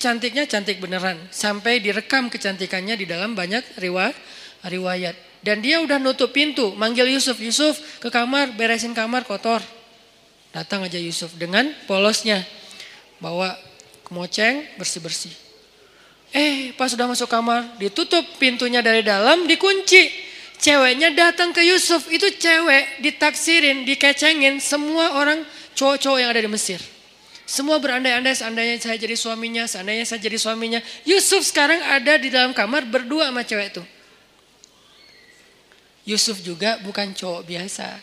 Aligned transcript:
cantiknya 0.00 0.48
cantik 0.48 0.80
beneran. 0.80 1.20
Sampai 1.28 1.84
direkam 1.84 2.32
kecantikannya 2.32 2.96
di 2.96 3.04
dalam 3.04 3.36
banyak 3.36 3.76
riwayat. 3.76 4.16
riwayat. 4.64 5.16
Dan 5.40 5.64
dia 5.64 5.80
udah 5.80 5.96
nutup 5.96 6.32
pintu, 6.32 6.72
manggil 6.76 7.08
Yusuf. 7.08 7.36
Yusuf 7.40 8.00
ke 8.00 8.08
kamar, 8.12 8.52
beresin 8.56 8.92
kamar 8.92 9.24
kotor. 9.24 9.60
Datang 10.52 10.84
aja 10.84 11.00
Yusuf 11.00 11.32
dengan 11.36 11.68
polosnya. 11.88 12.44
Bawa 13.20 13.56
kemoceng, 14.04 14.64
bersih-bersih. 14.76 15.32
Eh 16.30 16.76
pas 16.76 16.92
sudah 16.92 17.08
masuk 17.08 17.26
kamar, 17.26 17.78
ditutup 17.80 18.22
pintunya 18.36 18.84
dari 18.84 19.00
dalam, 19.00 19.48
dikunci. 19.48 20.28
Ceweknya 20.60 21.08
datang 21.16 21.56
ke 21.56 21.64
Yusuf, 21.64 22.04
itu 22.12 22.36
cewek 22.36 23.00
ditaksirin, 23.00 23.88
dikecengin 23.88 24.60
semua 24.60 25.16
orang 25.16 25.40
cowok-cowok 25.72 26.18
yang 26.20 26.30
ada 26.36 26.44
di 26.44 26.50
Mesir. 26.52 26.99
Semua 27.50 27.82
berandai-andai 27.82 28.30
seandainya 28.30 28.78
saya 28.78 28.94
jadi 28.94 29.18
suaminya, 29.18 29.66
seandainya 29.66 30.06
saya 30.06 30.22
jadi 30.22 30.38
suaminya. 30.38 30.78
Yusuf 31.02 31.42
sekarang 31.42 31.82
ada 31.82 32.14
di 32.14 32.30
dalam 32.30 32.54
kamar 32.54 32.86
berdua 32.86 33.26
sama 33.26 33.42
cewek 33.42 33.74
itu. 33.74 33.82
Yusuf 36.06 36.38
juga 36.46 36.78
bukan 36.78 37.10
cowok 37.10 37.42
biasa. 37.42 37.98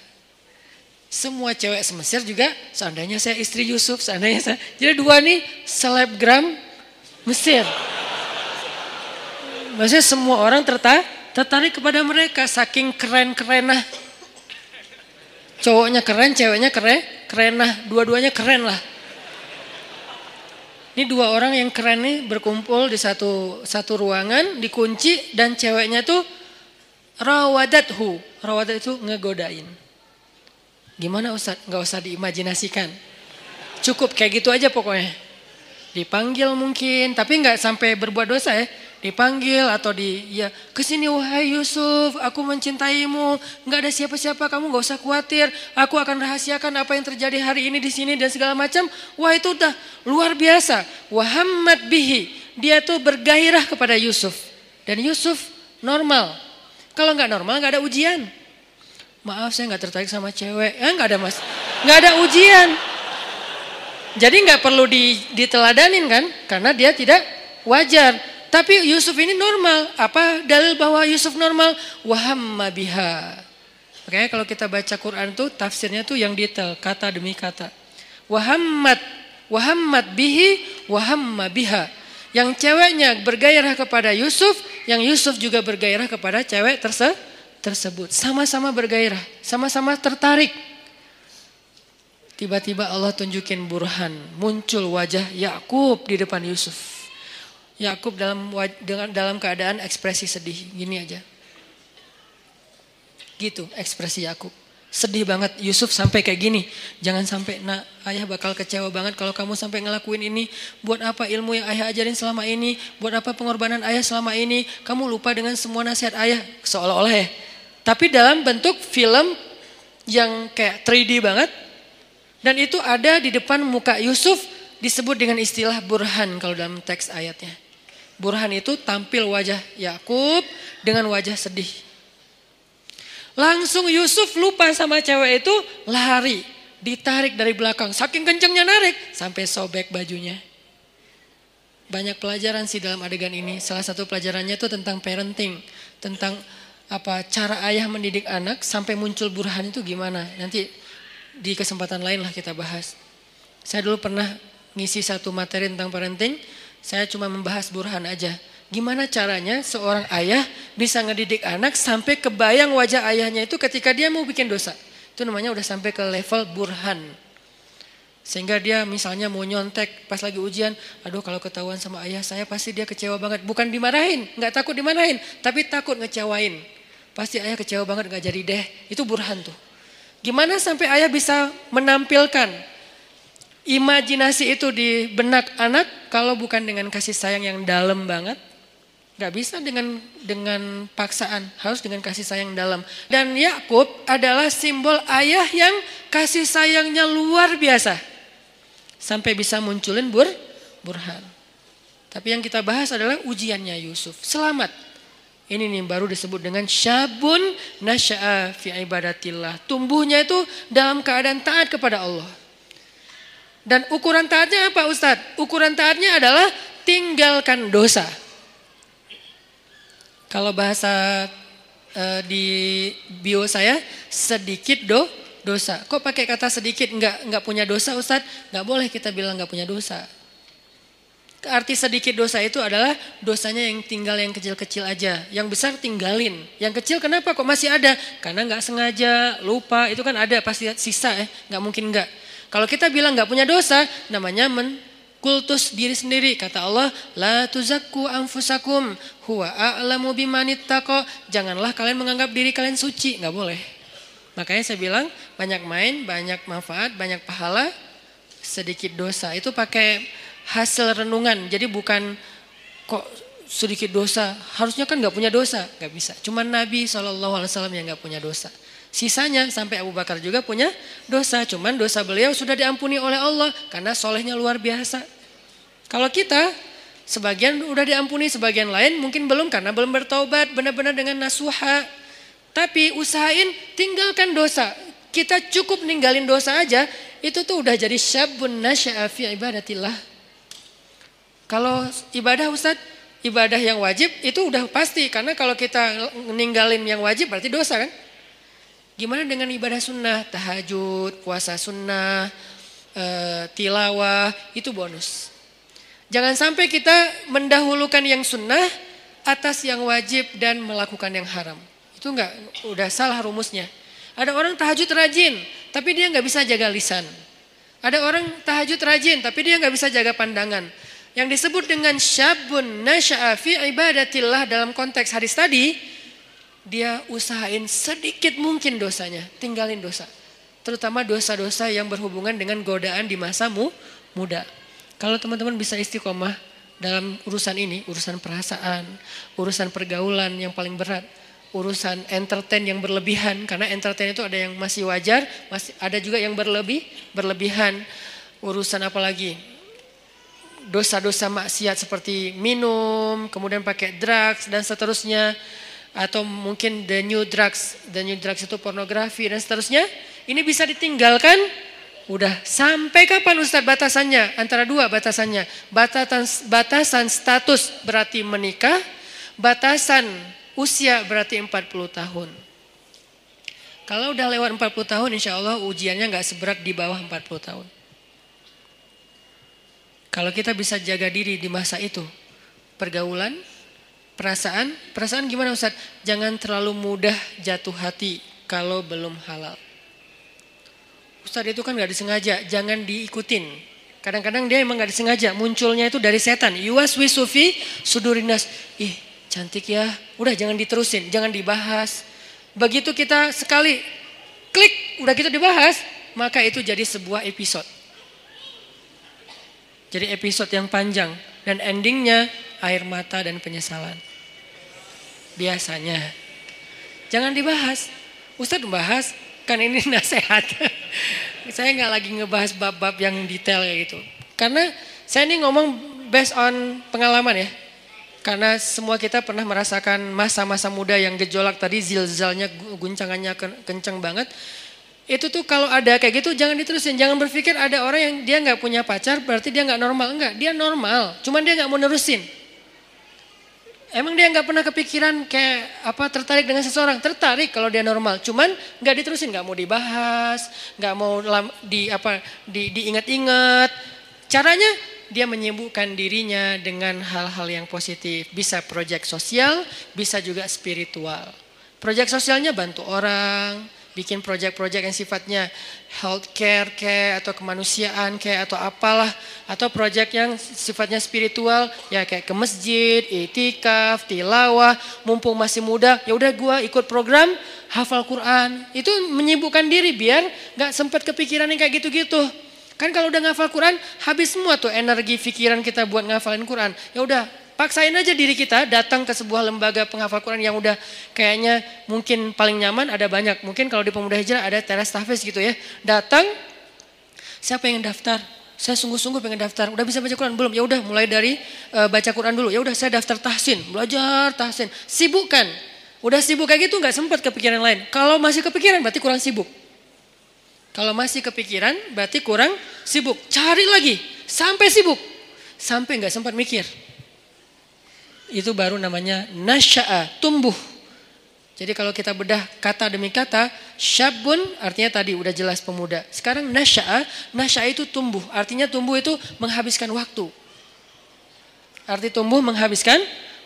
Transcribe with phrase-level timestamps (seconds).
[1.07, 4.57] Semua cewek semesir juga seandainya saya istri Yusuf, seandainya saya.
[4.83, 6.51] Jadi dua nih selebgram
[7.23, 7.63] Mesir.
[9.79, 13.79] Maksudnya semua orang tertarik, tertarik kepada mereka saking keren-kerenah.
[15.63, 16.99] Cowoknya keren, ceweknya keren,
[17.31, 18.96] kerenah, dua-duanya keren lah.
[20.97, 26.25] Ini dua orang yang keren nih berkumpul di satu satu ruangan, dikunci dan ceweknya tuh
[27.21, 28.17] rawadathu.
[28.41, 29.69] Rawadat itu ngegodain.
[30.97, 31.61] Gimana Ustaz?
[31.69, 32.89] Gak usah diimajinasikan.
[33.85, 35.13] Cukup kayak gitu aja pokoknya.
[35.93, 38.65] Dipanggil mungkin, tapi nggak sampai berbuat dosa ya
[39.07, 43.39] dipanggil atau di ya ke sini wahai Yusuf aku mencintaimu.
[43.63, 45.47] Nggak ada siapa-siapa kamu nggak usah khawatir.
[45.73, 48.85] Aku akan rahasiakan apa yang terjadi hari ini di sini dan segala macam.
[49.15, 49.71] Wah itu udah
[50.03, 50.83] luar biasa.
[51.07, 52.35] Muhammad bihi.
[52.59, 54.35] Dia tuh bergairah kepada Yusuf.
[54.83, 55.47] Dan Yusuf
[55.79, 56.35] normal.
[56.91, 58.27] Kalau nggak normal nggak ada ujian.
[59.23, 60.75] Maaf saya nggak tertarik sama cewek.
[60.75, 61.39] Ya nggak ada mas.
[61.87, 62.69] Nggak ada ujian.
[64.17, 64.89] Jadi nggak perlu
[65.37, 66.23] diteladanin kan?
[66.49, 67.21] Karena dia tidak
[67.67, 69.91] wajar tapi Yusuf ini normal.
[69.99, 71.75] Apa dalil bahwa Yusuf normal?
[72.07, 73.43] Wahamma biha.
[74.07, 77.67] Makanya kalau kita baca Quran tuh tafsirnya tuh yang detail, kata demi kata.
[78.31, 78.99] Wahammat,
[79.51, 81.91] wahammat bihi, wahamma biha.
[82.31, 84.55] Yang ceweknya bergairah kepada Yusuf,
[84.87, 87.11] yang Yusuf juga bergairah kepada cewek terse
[87.59, 88.15] tersebut.
[88.15, 90.55] Sama-sama bergairah, sama-sama tertarik.
[92.39, 96.96] Tiba-tiba Allah tunjukin burhan, muncul wajah Yakub di depan Yusuf.
[97.77, 98.49] Yakub dalam
[98.81, 101.21] dengan dalam keadaan ekspresi sedih gini aja.
[103.37, 104.49] Gitu ekspresi Yakub.
[104.89, 106.61] Sedih banget Yusuf sampai kayak gini.
[107.05, 110.49] Jangan sampai nak ayah bakal kecewa banget kalau kamu sampai ngelakuin ini.
[110.81, 112.81] Buat apa ilmu yang ayah ajarin selama ini?
[112.97, 114.65] Buat apa pengorbanan ayah selama ini?
[114.81, 117.27] Kamu lupa dengan semua nasihat ayah seolah-olah ya.
[117.85, 119.37] Tapi dalam bentuk film
[120.09, 121.51] yang kayak 3D banget.
[122.41, 124.39] Dan itu ada di depan muka Yusuf
[124.81, 127.66] disebut dengan istilah burhan kalau dalam teks ayatnya.
[128.17, 130.41] Burhan itu tampil wajah Yakub
[130.81, 131.69] dengan wajah sedih.
[133.37, 135.53] Langsung Yusuf lupa sama cewek itu
[135.85, 136.41] lari.
[136.81, 137.93] Ditarik dari belakang.
[137.93, 138.97] Saking kencengnya narik.
[139.13, 140.33] Sampai sobek bajunya.
[141.93, 143.61] Banyak pelajaran sih dalam adegan ini.
[143.61, 145.61] Salah satu pelajarannya itu tentang parenting.
[146.01, 146.33] Tentang
[146.89, 150.25] apa cara ayah mendidik anak sampai muncul burhan itu gimana.
[150.41, 150.65] Nanti
[151.37, 152.97] di kesempatan lain lah kita bahas.
[153.61, 154.25] Saya dulu pernah
[154.73, 156.41] ngisi satu materi tentang parenting
[156.81, 158.33] saya cuma membahas burhan aja.
[158.67, 160.43] Gimana caranya seorang ayah
[160.75, 164.75] bisa ngedidik anak sampai kebayang wajah ayahnya itu ketika dia mau bikin dosa.
[165.15, 166.99] Itu namanya udah sampai ke level burhan.
[168.27, 170.75] Sehingga dia misalnya mau nyontek pas lagi ujian,
[171.07, 173.39] aduh kalau ketahuan sama ayah saya pasti dia kecewa banget.
[173.47, 176.59] Bukan dimarahin, nggak takut dimarahin, tapi takut ngecewain.
[177.15, 178.63] Pasti ayah kecewa banget nggak jadi deh.
[178.91, 179.55] Itu burhan tuh.
[180.19, 182.51] Gimana sampai ayah bisa menampilkan
[183.67, 188.39] imajinasi itu di benak anak kalau bukan dengan kasih sayang yang dalam banget
[189.17, 192.85] Gak bisa dengan dengan paksaan, harus dengan kasih sayang dalam.
[193.09, 195.73] Dan Yakub adalah simbol ayah yang
[196.13, 197.97] kasih sayangnya luar biasa.
[199.01, 200.29] Sampai bisa munculin bur,
[200.85, 201.25] burhan.
[202.13, 204.21] Tapi yang kita bahas adalah ujiannya Yusuf.
[204.21, 204.69] Selamat.
[205.49, 207.41] Ini nih baru disebut dengan syabun
[207.81, 209.65] nasya'a fi ibadatillah.
[209.65, 210.37] Tumbuhnya itu
[210.69, 212.29] dalam keadaan taat kepada Allah.
[213.67, 215.35] Dan ukuran taatnya apa Ustadz?
[215.35, 216.47] Ukuran taatnya adalah
[216.87, 218.07] tinggalkan dosa.
[220.31, 221.27] Kalau bahasa
[221.91, 222.47] uh, di
[223.19, 225.03] bio saya sedikit do
[225.43, 225.83] dosa.
[225.83, 228.55] Kok pakai kata sedikit nggak nggak punya dosa Ustadz?
[228.55, 229.99] Nggak boleh kita bilang nggak punya dosa.
[231.47, 232.91] Arti sedikit dosa itu adalah
[233.23, 235.23] dosanya yang tinggal yang kecil-kecil aja.
[235.31, 236.43] Yang besar tinggalin.
[236.59, 237.95] Yang kecil kenapa kok masih ada?
[238.19, 239.87] Karena nggak sengaja, lupa.
[239.87, 241.27] Itu kan ada pasti sisa ya.
[241.51, 242.26] Nggak mungkin nggak.
[242.47, 246.39] Kalau kita bilang nggak punya dosa, namanya menkultus diri sendiri.
[246.39, 246.87] Kata Allah,
[247.19, 248.95] la tuzakku anfusakum
[249.27, 251.03] huwa a'lamu bimanittaqo.
[251.27, 253.59] Janganlah kalian menganggap diri kalian suci, nggak boleh.
[254.39, 257.67] Makanya saya bilang banyak main, banyak manfaat, banyak pahala,
[258.39, 259.33] sedikit dosa.
[259.35, 260.05] Itu pakai
[260.55, 261.51] hasil renungan.
[261.51, 262.15] Jadi bukan
[262.87, 263.03] kok
[263.47, 266.13] sedikit dosa, harusnya kan nggak punya dosa, nggak bisa.
[266.23, 267.03] Cuman Nabi saw
[267.71, 268.47] yang nggak punya dosa.
[268.89, 270.71] Sisanya sampai Abu Bakar juga punya
[271.05, 275.03] dosa, cuman dosa beliau sudah diampuni oleh Allah karena solehnya luar biasa.
[275.87, 276.51] Kalau kita
[277.07, 281.87] sebagian udah diampuni, sebagian lain mungkin belum karena belum bertobat benar-benar dengan nasuha.
[282.51, 284.73] Tapi usahain tinggalkan dosa.
[285.13, 286.89] Kita cukup ninggalin dosa aja,
[287.21, 289.93] itu tuh udah jadi syabun nasya'a fi ibadatillah.
[291.47, 292.81] Kalau ibadah Ustadz,
[293.23, 295.07] ibadah yang wajib itu udah pasti.
[295.07, 297.91] Karena kalau kita ninggalin yang wajib berarti dosa kan.
[298.97, 302.33] Gimana dengan ibadah sunnah, tahajud, puasa sunnah,
[302.97, 303.05] e,
[303.53, 305.29] tilawah, itu bonus.
[306.09, 308.65] Jangan sampai kita mendahulukan yang sunnah
[309.21, 311.61] atas yang wajib dan melakukan yang haram.
[311.93, 312.33] Itu enggak,
[312.65, 313.69] udah salah rumusnya.
[314.17, 317.05] Ada orang tahajud rajin, tapi dia nggak bisa jaga lisan.
[317.85, 320.65] Ada orang tahajud rajin, tapi dia nggak bisa jaga pandangan.
[321.13, 325.77] Yang disebut dengan syabun nasya'a fi ibadatillah dalam konteks hadis tadi,
[326.67, 330.03] dia usahain sedikit mungkin dosanya, tinggalin dosa.
[330.67, 333.71] Terutama dosa-dosa yang berhubungan dengan godaan di masamu
[334.11, 334.43] muda.
[334.99, 336.35] Kalau teman-teman bisa istiqomah
[336.77, 338.83] dalam urusan ini, urusan perasaan,
[339.39, 341.07] urusan pergaulan yang paling berat,
[341.55, 346.35] urusan entertain yang berlebihan karena entertain itu ada yang masih wajar, masih ada juga yang
[346.35, 346.83] berlebih,
[347.15, 347.79] berlebihan.
[348.43, 349.57] Urusan apa lagi?
[350.67, 355.31] dosa-dosa maksiat seperti minum, kemudian pakai drugs dan seterusnya
[355.95, 359.83] atau mungkin the new drugs, the new drugs itu pornografi dan seterusnya,
[360.27, 361.35] ini bisa ditinggalkan
[362.07, 364.39] udah sampai kapan Ustaz batasannya?
[364.39, 365.43] Antara dua batasannya.
[365.71, 368.79] Batasan batasan status berarti menikah,
[369.35, 370.07] batasan
[370.57, 371.51] usia berarti 40
[371.91, 372.29] tahun.
[373.87, 377.67] Kalau udah lewat 40 tahun insya Allah ujiannya nggak seberat di bawah 40 tahun.
[380.11, 382.01] Kalau kita bisa jaga diri di masa itu,
[382.75, 383.37] pergaulan,
[384.17, 385.71] perasaan, perasaan gimana Ustaz?
[386.03, 387.15] Jangan terlalu mudah
[387.45, 388.19] jatuh hati
[388.49, 389.55] kalau belum halal.
[391.21, 393.45] Ustaz itu kan gak disengaja, jangan diikutin.
[394.01, 396.57] Kadang-kadang dia emang gak disengaja, munculnya itu dari setan.
[396.57, 397.53] Yuwas wisufi
[397.85, 398.49] sudurinas.
[398.81, 398.95] Ih
[399.27, 399.85] cantik ya,
[400.17, 402.01] udah jangan diterusin, jangan dibahas.
[402.57, 403.83] Begitu kita sekali
[404.49, 405.77] klik, udah gitu dibahas,
[406.17, 407.67] maka itu jadi sebuah episode.
[409.93, 411.13] Jadi episode yang panjang
[411.47, 412.27] dan endingnya
[412.61, 413.95] air mata dan penyesalan.
[415.37, 416.01] Biasanya.
[417.13, 417.87] Jangan dibahas.
[418.37, 419.17] Ustadz membahas,
[419.49, 420.45] kan ini nasihat.
[421.49, 423.99] saya nggak lagi ngebahas bab-bab yang detail kayak gitu.
[424.37, 424.69] Karena
[425.07, 425.67] saya ini ngomong
[426.13, 427.49] based on pengalaman ya.
[428.21, 433.31] Karena semua kita pernah merasakan masa-masa muda yang gejolak tadi, zilzalnya, guncangannya
[433.63, 434.27] kencang banget.
[435.07, 436.99] Itu tuh kalau ada kayak gitu jangan diterusin.
[436.99, 440.07] Jangan berpikir ada orang yang dia nggak punya pacar berarti dia nggak normal.
[440.11, 441.15] Enggak, dia normal.
[441.23, 442.19] Cuman dia nggak mau nerusin.
[443.95, 446.99] Emang dia nggak pernah kepikiran kayak apa tertarik dengan seseorang?
[446.99, 448.19] Tertarik kalau dia normal.
[448.19, 448.51] Cuman
[448.83, 451.23] nggak diterusin, nggak mau dibahas, nggak mau
[451.63, 453.71] di apa di diingat-ingat.
[454.27, 454.71] Caranya
[455.07, 458.27] dia menyibukkan dirinya dengan hal-hal yang positif.
[458.35, 459.63] Bisa proyek sosial,
[459.95, 461.31] bisa juga spiritual.
[461.79, 463.63] Proyek sosialnya bantu orang,
[463.97, 465.49] bikin proyek-proyek yang sifatnya
[465.97, 469.09] healthcare kayak atau kemanusiaan kayak atau apalah
[469.49, 476.13] atau proyek yang sifatnya spiritual ya kayak ke masjid, itikaf, tilawah, mumpung masih muda, ya
[476.13, 477.33] udah gua ikut program
[477.73, 478.61] hafal Quran.
[478.77, 482.21] Itu menyibukkan diri biar nggak sempat kepikiran yang kayak gitu-gitu.
[482.77, 483.73] Kan kalau udah ngafal Quran
[484.05, 486.77] habis semua tuh energi pikiran kita buat ngafalin Quran.
[486.93, 487.25] Ya udah
[487.57, 490.77] Paksain aja diri kita datang ke sebuah lembaga penghafal Quran yang udah
[491.17, 493.41] kayaknya mungkin paling nyaman ada banyak.
[493.41, 495.57] Mungkin kalau di Pemuda Hijrah ada teras tahfiz gitu ya.
[495.81, 496.21] Datang,
[497.41, 498.21] siapa yang daftar?
[498.61, 499.73] Saya sungguh-sungguh pengen daftar.
[499.73, 500.53] Udah bisa baca Quran belum?
[500.53, 501.41] Ya udah mulai dari
[501.73, 502.53] uh, baca Quran dulu.
[502.53, 504.69] Ya udah saya daftar tahsin, belajar tahsin.
[504.85, 505.49] Sibukkan.
[506.05, 507.89] Udah sibuk kayak gitu nggak sempat kepikiran lain.
[507.89, 509.49] Kalau masih kepikiran berarti kurang sibuk.
[510.77, 512.53] Kalau masih kepikiran berarti kurang
[512.85, 513.17] sibuk.
[513.33, 513.97] Cari lagi
[514.29, 515.01] sampai sibuk.
[515.57, 516.86] Sampai nggak sempat mikir
[518.31, 520.55] itu baru namanya nasya'a, tumbuh.
[521.57, 523.49] Jadi kalau kita bedah kata demi kata,
[523.81, 526.05] syabun artinya tadi udah jelas pemuda.
[526.13, 527.01] Sekarang nasya'a,
[527.33, 528.21] nasya'a itu tumbuh.
[528.29, 530.29] Artinya tumbuh itu menghabiskan waktu.
[531.87, 532.99] Arti tumbuh menghabiskan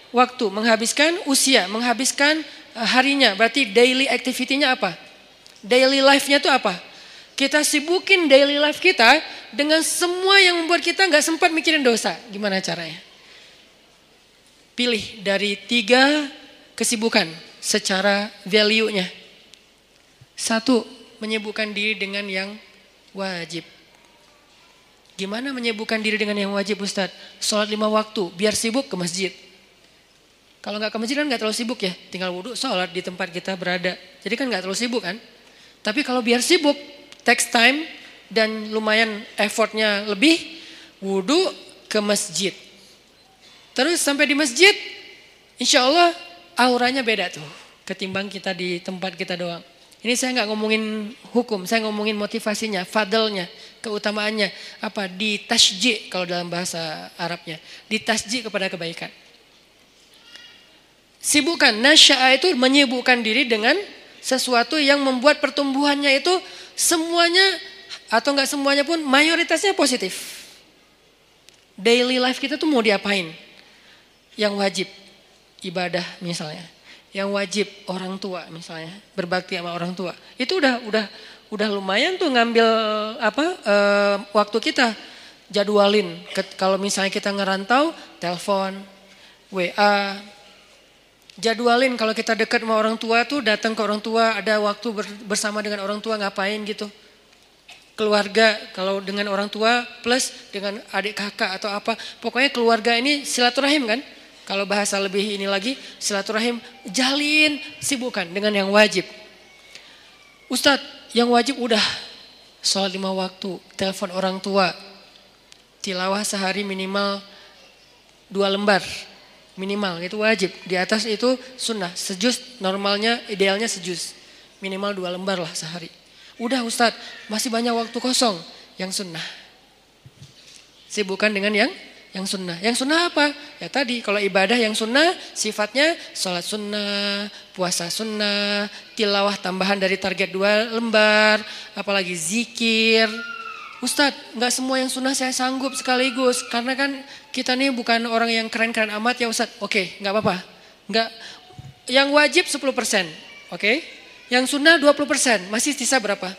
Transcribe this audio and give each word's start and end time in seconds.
waktu, 0.10 0.50
menghabiskan 0.50 1.14
usia, 1.30 1.70
menghabiskan 1.70 2.42
eh, 2.76 2.88
harinya. 2.90 3.38
Berarti 3.38 3.70
daily 3.70 4.10
activity-nya 4.10 4.76
apa? 4.76 4.98
Daily 5.62 6.02
life-nya 6.02 6.42
itu 6.42 6.50
apa? 6.50 6.74
Kita 7.38 7.62
sibukin 7.62 8.26
daily 8.26 8.58
life 8.58 8.82
kita 8.82 9.22
dengan 9.54 9.86
semua 9.86 10.42
yang 10.42 10.58
membuat 10.58 10.82
kita 10.82 11.06
nggak 11.06 11.22
sempat 11.22 11.54
mikirin 11.54 11.86
dosa. 11.86 12.18
Gimana 12.34 12.58
caranya? 12.60 13.11
Pilih 14.76 15.22
dari 15.22 15.58
tiga 15.68 16.30
kesibukan 16.76 17.28
secara 17.62 18.34
value-nya. 18.48 19.06
Satu, 20.34 20.82
menyibukkan 21.22 21.70
diri 21.70 21.94
dengan 22.02 22.26
yang 22.26 22.50
wajib. 23.14 23.62
Gimana 25.14 25.54
menyibukkan 25.54 26.02
diri 26.02 26.18
dengan 26.18 26.34
yang 26.34 26.52
wajib 26.58 26.82
Ustadz? 26.82 27.14
Sholat 27.38 27.70
lima 27.70 27.86
waktu, 27.86 28.34
biar 28.34 28.58
sibuk 28.58 28.90
ke 28.90 28.98
masjid. 28.98 29.30
Kalau 30.66 30.82
nggak 30.82 30.94
ke 30.94 30.98
masjid 30.98 31.16
kan 31.22 31.26
nggak 31.30 31.42
terlalu 31.42 31.58
sibuk 31.58 31.80
ya, 31.82 31.94
tinggal 32.10 32.34
wudhu, 32.34 32.58
sholat 32.58 32.90
di 32.90 33.06
tempat 33.06 33.30
kita 33.30 33.54
berada. 33.54 33.94
Jadi 34.26 34.34
kan 34.34 34.50
nggak 34.50 34.66
terlalu 34.66 34.78
sibuk 34.78 35.02
kan? 35.06 35.18
Tapi 35.86 36.02
kalau 36.02 36.26
biar 36.26 36.42
sibuk, 36.42 36.78
text 37.22 37.54
time 37.54 37.86
dan 38.30 38.74
lumayan 38.74 39.22
effortnya 39.38 40.10
lebih, 40.10 40.42
wudhu 41.02 41.54
ke 41.86 42.02
masjid. 42.02 42.54
Terus 43.72 44.04
sampai 44.04 44.28
di 44.28 44.36
masjid, 44.36 44.76
insya 45.56 45.88
Allah 45.88 46.12
auranya 46.60 47.00
beda 47.02 47.32
tuh 47.32 47.50
ketimbang 47.88 48.28
kita 48.28 48.52
di 48.52 48.80
tempat 48.84 49.16
kita 49.16 49.36
doang. 49.40 49.64
Ini 50.02 50.18
saya 50.18 50.34
nggak 50.34 50.50
ngomongin 50.50 51.14
hukum, 51.30 51.70
saya 51.70 51.86
ngomongin 51.86 52.18
motivasinya, 52.18 52.82
fadlnya, 52.90 53.46
keutamaannya. 53.86 54.50
Apa? 54.82 55.06
Di 55.06 55.46
tasji 55.46 56.10
kalau 56.10 56.26
dalam 56.26 56.50
bahasa 56.50 57.14
Arabnya. 57.22 57.62
Di 57.86 58.02
tasji 58.02 58.42
kepada 58.42 58.66
kebaikan. 58.66 59.14
Sibukkan, 61.22 61.78
nasya'a 61.78 62.34
itu 62.34 62.50
menyibukkan 62.58 63.22
diri 63.22 63.46
dengan 63.46 63.78
sesuatu 64.26 64.82
yang 64.82 64.98
membuat 65.06 65.38
pertumbuhannya 65.38 66.18
itu 66.18 66.34
semuanya 66.74 67.46
atau 68.10 68.34
nggak 68.34 68.50
semuanya 68.50 68.82
pun 68.82 68.98
mayoritasnya 69.06 69.78
positif. 69.78 70.42
Daily 71.78 72.18
life 72.18 72.42
kita 72.42 72.58
tuh 72.58 72.66
mau 72.66 72.82
diapain? 72.82 73.30
Yang 74.42 74.54
wajib, 74.58 74.88
ibadah 75.62 76.06
misalnya. 76.26 76.66
Yang 77.14 77.30
wajib 77.30 77.68
orang 77.86 78.18
tua 78.18 78.50
misalnya 78.50 78.90
berbakti 79.14 79.54
sama 79.54 79.78
orang 79.78 79.94
tua. 79.94 80.18
Itu 80.42 80.58
udah 80.58 80.82
udah 80.90 81.06
udah 81.54 81.68
lumayan 81.70 82.18
tuh 82.18 82.32
ngambil 82.32 82.68
apa 83.22 83.46
e, 83.62 83.76
waktu 84.34 84.58
kita 84.58 84.98
jadwalin. 85.52 86.24
Kalau 86.58 86.82
misalnya 86.82 87.14
kita 87.14 87.30
ngerantau 87.30 87.94
telepon 88.18 88.80
WA 89.52 90.18
jadwalin. 91.36 92.00
Kalau 92.00 92.16
kita 92.16 92.34
dekat 92.34 92.64
sama 92.64 92.80
orang 92.80 92.96
tua 92.96 93.28
tuh 93.28 93.44
datang 93.44 93.76
ke 93.76 93.82
orang 93.84 94.00
tua 94.00 94.40
ada 94.40 94.64
waktu 94.64 94.88
bersama 95.28 95.60
dengan 95.60 95.84
orang 95.84 96.00
tua 96.00 96.16
ngapain 96.16 96.64
gitu. 96.64 96.88
Keluarga 98.00 98.56
kalau 98.72 99.04
dengan 99.04 99.28
orang 99.30 99.52
tua 99.52 99.84
plus 100.00 100.32
dengan 100.56 100.80
adik 100.96 101.20
kakak 101.20 101.60
atau 101.60 101.70
apa. 101.76 102.00
Pokoknya 102.24 102.50
keluarga 102.50 102.96
ini 102.96 103.28
silaturahim 103.28 103.84
kan 103.84 104.00
kalau 104.52 104.68
bahasa 104.68 105.00
lebih 105.00 105.40
ini 105.40 105.48
lagi, 105.48 105.80
silaturahim 105.96 106.60
jalin, 106.92 107.56
sibukkan 107.80 108.28
dengan 108.36 108.52
yang 108.52 108.68
wajib. 108.68 109.08
Ustadz, 110.52 111.16
yang 111.16 111.32
wajib 111.32 111.56
udah 111.56 111.80
sholat 112.60 112.92
lima 112.92 113.16
waktu, 113.16 113.56
telepon 113.80 114.12
orang 114.12 114.44
tua, 114.44 114.76
tilawah 115.80 116.20
sehari 116.28 116.68
minimal 116.68 117.24
dua 118.28 118.52
lembar, 118.52 118.84
minimal 119.56 120.04
itu 120.04 120.20
wajib. 120.20 120.52
Di 120.68 120.76
atas 120.76 121.08
itu 121.08 121.40
sunnah, 121.56 121.96
sejus 121.96 122.60
normalnya 122.60 123.24
idealnya 123.32 123.72
sejus, 123.72 124.12
minimal 124.60 124.92
dua 125.00 125.16
lembar 125.16 125.40
lah 125.40 125.54
sehari. 125.56 125.88
Udah 126.36 126.60
Ustadz, 126.68 127.00
masih 127.32 127.48
banyak 127.48 127.72
waktu 127.72 127.96
kosong, 128.04 128.36
yang 128.76 128.92
sunnah. 128.92 129.24
Sibukkan 130.92 131.32
dengan 131.32 131.56
yang 131.56 131.72
yang 132.12 132.28
sunnah. 132.28 132.60
Yang 132.60 132.84
sunnah 132.84 133.08
apa? 133.08 133.32
Ya 133.60 133.72
tadi 133.72 134.04
kalau 134.04 134.20
ibadah 134.20 134.60
yang 134.60 134.76
sunnah 134.76 135.16
sifatnya 135.32 135.96
sholat 136.12 136.44
sunnah, 136.44 137.32
puasa 137.56 137.88
sunnah, 137.88 138.68
tilawah 139.00 139.36
tambahan 139.40 139.80
dari 139.80 139.96
target 139.96 140.28
dua 140.28 140.76
lembar, 140.76 141.40
apalagi 141.72 142.12
zikir. 142.12 143.08
Ustadz, 143.82 144.38
nggak 144.38 144.52
semua 144.54 144.78
yang 144.78 144.92
sunnah 144.92 145.18
saya 145.18 145.34
sanggup 145.34 145.74
sekaligus 145.74 146.46
karena 146.54 146.78
kan 146.78 147.02
kita 147.34 147.58
nih 147.58 147.74
bukan 147.74 148.06
orang 148.06 148.30
yang 148.30 148.48
keren-keren 148.52 148.94
amat 149.02 149.26
ya 149.26 149.28
Ustadz. 149.32 149.58
Oke, 149.64 149.98
nggak 149.98 150.14
apa-apa. 150.14 150.38
Nggak, 150.92 151.10
yang 151.90 152.14
wajib 152.14 152.46
10%, 152.46 152.62
oke? 153.56 153.74
Yang 154.30 154.46
sunnah 154.54 154.78
20%, 154.78 155.50
masih 155.50 155.74
sisa 155.74 155.98
berapa? 155.98 156.30